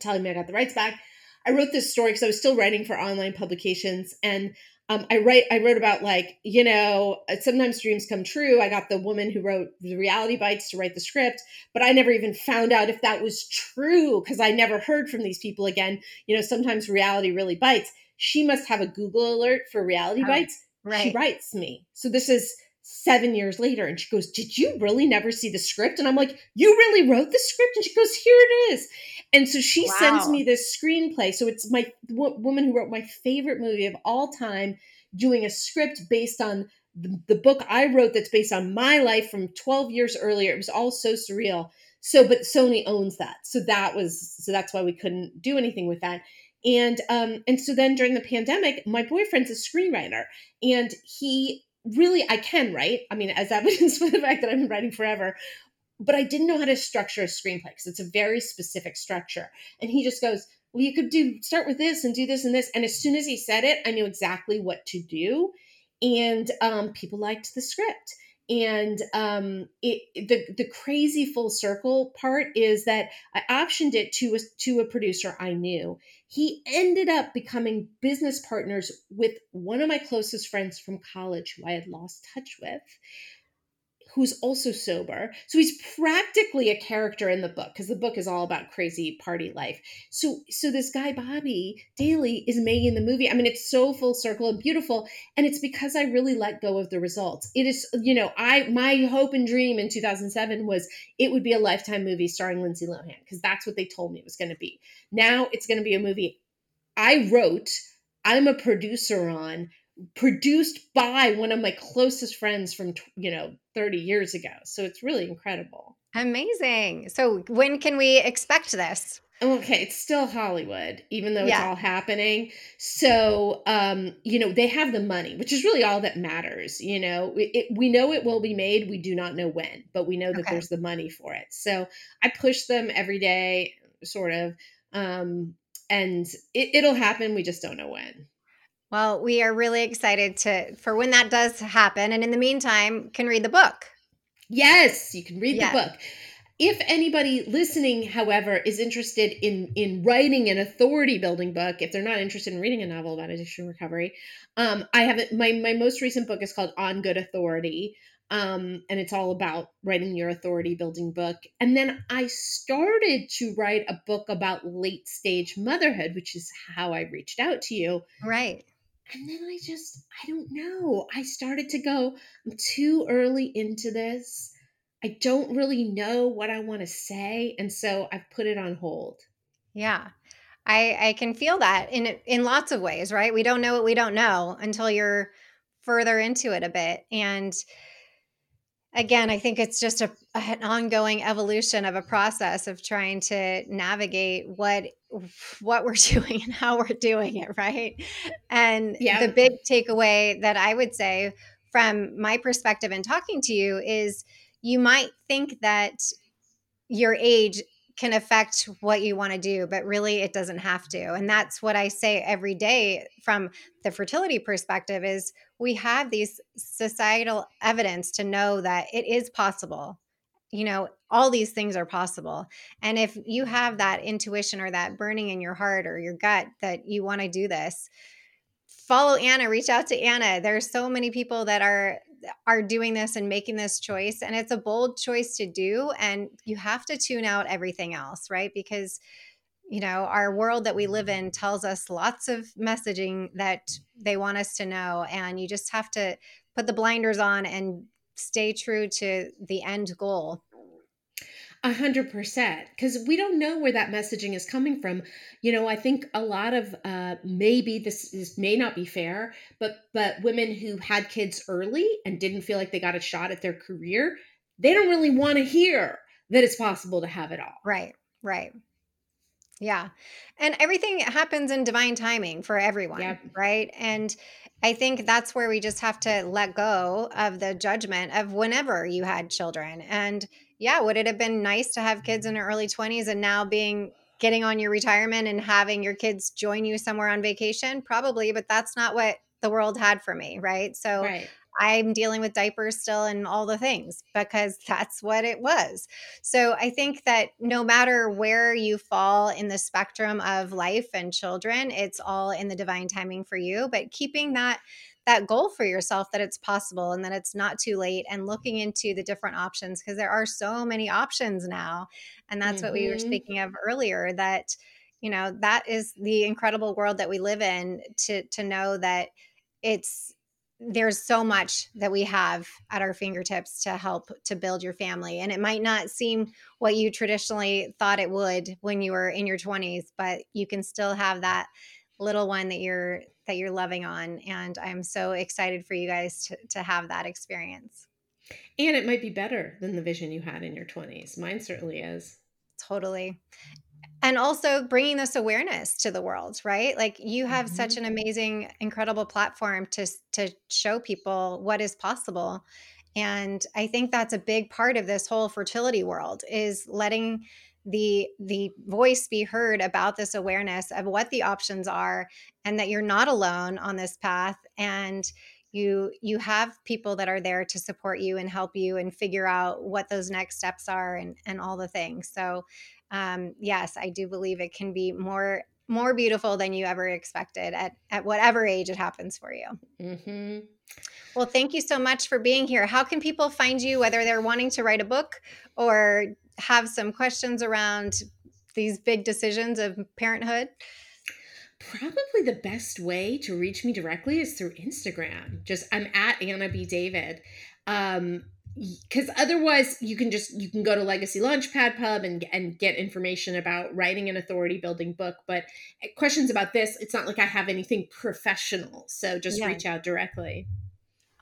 [0.00, 1.00] telling me I got the rights back,
[1.46, 4.54] I wrote this story because I was still writing for online publications and
[4.88, 8.60] um, I write I wrote about like you know uh, sometimes dreams come true.
[8.60, 11.40] I got the woman who wrote the Reality Bites to write the script,
[11.72, 15.22] but I never even found out if that was true because I never heard from
[15.22, 16.00] these people again.
[16.26, 17.90] You know, sometimes reality really bites.
[18.16, 20.64] She must have a Google alert for Reality oh, Bites.
[20.84, 21.04] Right.
[21.04, 21.86] She writes me.
[21.94, 22.54] So this is
[22.92, 26.16] seven years later, and she goes, "Did you really never see the script?" And I'm
[26.16, 28.88] like, "You really wrote the script?" And she goes, "Here it is."
[29.32, 29.94] And so she wow.
[29.98, 31.32] sends me this screenplay.
[31.32, 34.76] So it's my w- woman who wrote my favorite movie of all time
[35.16, 39.30] doing a script based on the, the book I wrote that's based on my life
[39.30, 40.52] from 12 years earlier.
[40.52, 41.70] It was all so surreal.
[42.00, 43.36] So, but Sony owns that.
[43.44, 46.22] So that was, so that's why we couldn't do anything with that.
[46.64, 50.24] And, um, and so then during the pandemic, my boyfriend's a screenwriter
[50.62, 53.00] and he really, I can write.
[53.10, 55.36] I mean, as evidence for the fact that I've been writing forever,
[56.00, 59.50] but I didn't know how to structure a screenplay because it's a very specific structure.
[59.80, 62.54] And he just goes, Well, you could do start with this and do this and
[62.54, 62.70] this.
[62.74, 65.52] And as soon as he said it, I knew exactly what to do.
[66.00, 68.14] And um, people liked the script.
[68.60, 74.34] And um, it, the the crazy full circle part is that I optioned it to
[74.34, 75.98] a, to a producer I knew.
[76.28, 81.66] He ended up becoming business partners with one of my closest friends from college who
[81.66, 82.82] I had lost touch with
[84.14, 85.32] who's also sober.
[85.46, 89.18] So he's practically a character in the book because the book is all about crazy
[89.22, 89.80] party life.
[90.10, 93.30] So so this guy Bobby Daly is making the movie.
[93.30, 96.78] I mean, it's so full circle and beautiful, and it's because I really let go
[96.78, 97.50] of the results.
[97.54, 100.88] It is, you know, I my hope and dream in 2007 was
[101.18, 104.20] it would be a lifetime movie starring Lindsay Lohan because that's what they told me
[104.20, 104.80] it was going to be.
[105.10, 106.40] Now it's going to be a movie
[106.96, 107.70] I wrote.
[108.24, 109.70] I'm a producer on
[110.14, 114.50] produced by one of my closest friends from you know 30 years ago.
[114.64, 115.96] So it's really incredible.
[116.14, 117.08] Amazing.
[117.08, 119.20] So when can we expect this?
[119.40, 121.56] Okay it's still hollywood even though yeah.
[121.56, 122.52] it's all happening.
[122.78, 127.00] So um you know they have the money which is really all that matters you
[127.00, 127.32] know?
[127.36, 128.88] It, we know it will be made.
[128.88, 130.50] We do not know when but we know that okay.
[130.50, 131.46] there's the money for it.
[131.50, 131.88] So
[132.22, 133.74] i push them every day
[134.04, 134.54] sort of
[134.92, 135.54] um
[135.90, 137.34] and it, it'll happen.
[137.34, 138.26] We just don't know when
[138.92, 142.12] well, we are really excited to for when that does happen.
[142.12, 143.86] And in the meantime, can read the book.
[144.50, 145.98] Yes, you can read the book.
[146.58, 152.02] If anybody listening, however, is interested in in writing an authority building book, if they're
[152.02, 154.12] not interested in reading a novel about addiction recovery,
[154.58, 155.32] um, I have.
[155.32, 157.96] My my most recent book is called On Good Authority.
[158.30, 161.36] Um, and it's all about writing your authority building book.
[161.60, 166.94] And then I started to write a book about late stage motherhood, which is how
[166.94, 168.00] I reached out to you.
[168.24, 168.64] Right.
[169.14, 171.06] And then I just, I don't know.
[171.14, 174.52] I started to go, I'm too early into this.
[175.04, 177.54] I don't really know what I want to say.
[177.58, 179.20] And so I've put it on hold.
[179.74, 180.08] Yeah.
[180.64, 183.34] I, I can feel that in in lots of ways, right?
[183.34, 185.30] We don't know what we don't know until you're
[185.82, 187.04] further into it a bit.
[187.10, 187.52] And
[188.94, 193.64] again, I think it's just a, an ongoing evolution of a process of trying to
[193.68, 194.84] navigate what
[195.60, 197.94] what we're doing and how we're doing it, right?
[198.50, 199.26] And yeah.
[199.26, 201.32] the big takeaway that I would say
[201.70, 204.24] from my perspective in talking to you is
[204.60, 205.94] you might think that
[206.88, 207.62] your age
[207.96, 211.14] can affect what you want to do, but really it doesn't have to.
[211.14, 213.50] And that's what I say every day from
[213.84, 215.32] the fertility perspective is
[215.62, 220.00] we have these societal evidence to know that it is possible.
[220.50, 222.46] You know, all these things are possible.
[222.82, 226.48] And if you have that intuition or that burning in your heart or your gut
[226.60, 227.88] that you want to do this,
[228.66, 230.40] follow Anna, reach out to Anna.
[230.40, 232.00] There's so many people that are
[232.46, 236.28] are doing this and making this choice and it's a bold choice to do and
[236.44, 238.52] you have to tune out everything else, right?
[238.54, 239.00] Because
[239.72, 244.18] you know, our world that we live in tells us lots of messaging that they
[244.18, 246.18] want us to know and you just have to
[246.54, 250.42] put the blinders on and stay true to the end goal
[251.64, 255.00] a hundred percent, because we don't know where that messaging is coming from.
[255.42, 259.32] You know, I think a lot of uh, maybe this is may not be fair,
[259.60, 263.30] but but women who had kids early and didn't feel like they got a shot
[263.30, 264.16] at their career,
[264.58, 266.00] they don't really want to hear
[266.30, 267.54] that it's possible to have it all.
[267.64, 267.94] Right,
[268.24, 268.52] right.
[269.62, 269.90] Yeah.
[270.38, 273.20] And everything happens in divine timing for everyone, yep.
[273.36, 273.70] right?
[273.78, 274.14] And
[274.60, 278.84] I think that's where we just have to let go of the judgment of whenever
[278.84, 279.80] you had children.
[279.82, 280.26] And
[280.58, 283.44] yeah, would it have been nice to have kids in their early 20s and now
[283.44, 287.82] being getting on your retirement and having your kids join you somewhere on vacation?
[287.82, 290.76] Probably, but that's not what the world had for me, right?
[290.76, 291.28] So right.
[291.60, 295.86] I'm dealing with diapers still and all the things because that's what it was.
[296.22, 301.12] So I think that no matter where you fall in the spectrum of life and
[301.12, 304.60] children, it's all in the divine timing for you, but keeping that
[305.06, 308.58] that goal for yourself that it's possible and that it's not too late and looking
[308.58, 311.88] into the different options because there are so many options now
[312.30, 312.66] and that's mm-hmm.
[312.66, 313.06] what we were mm-hmm.
[313.06, 314.56] speaking of earlier that
[315.00, 319.08] you know that is the incredible world that we live in to to know that
[319.62, 320.14] it's
[320.68, 325.20] there's so much that we have at our fingertips to help to build your family
[325.20, 329.26] and it might not seem what you traditionally thought it would when you were in
[329.26, 331.46] your 20s but you can still have that
[331.98, 336.26] little one that you're that you're loving on and i'm so excited for you guys
[336.26, 337.86] to, to have that experience.
[338.58, 341.80] And it might be better than the vision you had in your 20s mine certainly
[341.80, 342.18] is.
[342.60, 343.20] Totally
[344.02, 347.54] and also bringing this awareness to the world right like you have mm-hmm.
[347.54, 352.44] such an amazing incredible platform to to show people what is possible
[352.96, 357.24] and i think that's a big part of this whole fertility world is letting
[357.64, 362.08] the the voice be heard about this awareness of what the options are
[362.44, 365.12] and that you're not alone on this path and
[365.52, 369.26] you you have people that are there to support you and help you and figure
[369.26, 372.44] out what those next steps are and and all the things so
[372.92, 377.54] um, yes i do believe it can be more more beautiful than you ever expected
[377.54, 379.46] at at whatever age it happens for you
[379.80, 380.38] mm-hmm.
[381.16, 384.20] well thank you so much for being here how can people find you whether they're
[384.20, 385.20] wanting to write a book
[385.56, 386.06] or
[386.38, 388.02] have some questions around
[388.54, 390.48] these big decisions of parenthood?
[391.58, 395.44] Probably the best way to reach me directly is through Instagram.
[395.44, 396.64] Just I'm at Anna B.
[396.64, 397.20] David.
[397.66, 398.24] Um,
[398.56, 402.76] because otherwise you can just you can go to legacy launchpad pub and and get
[402.76, 405.44] information about writing an authority building book but
[405.82, 409.46] eh, questions about this it's not like i have anything professional so just yeah.
[409.46, 410.46] reach out directly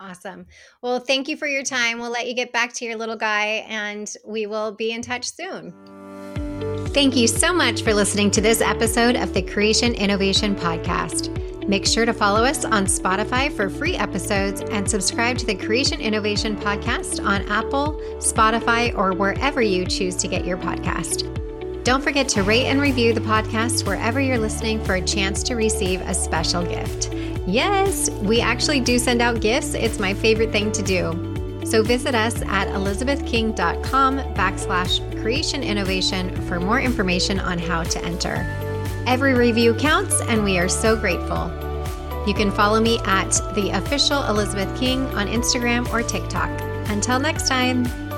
[0.03, 0.47] Awesome.
[0.81, 1.99] Well, thank you for your time.
[1.99, 5.31] We'll let you get back to your little guy and we will be in touch
[5.31, 5.75] soon.
[6.95, 11.50] Thank you so much for listening to this episode of the Creation Innovation Podcast.
[11.71, 16.01] Make sure to follow us on Spotify for free episodes and subscribe to the Creation
[16.01, 21.33] Innovation Podcast on Apple, Spotify, or wherever you choose to get your podcast.
[21.85, 25.55] Don't forget to rate and review the podcast wherever you're listening for a chance to
[25.55, 27.13] receive a special gift.
[27.47, 29.75] Yes, we actually do send out gifts.
[29.75, 31.63] It's my favorite thing to do.
[31.65, 38.70] So visit us at elizabethking.com backslash creation innovation for more information on how to enter.
[39.07, 41.51] Every review counts, and we are so grateful.
[42.27, 46.51] You can follow me at the official Elizabeth King on Instagram or TikTok.
[46.89, 48.10] Until next time.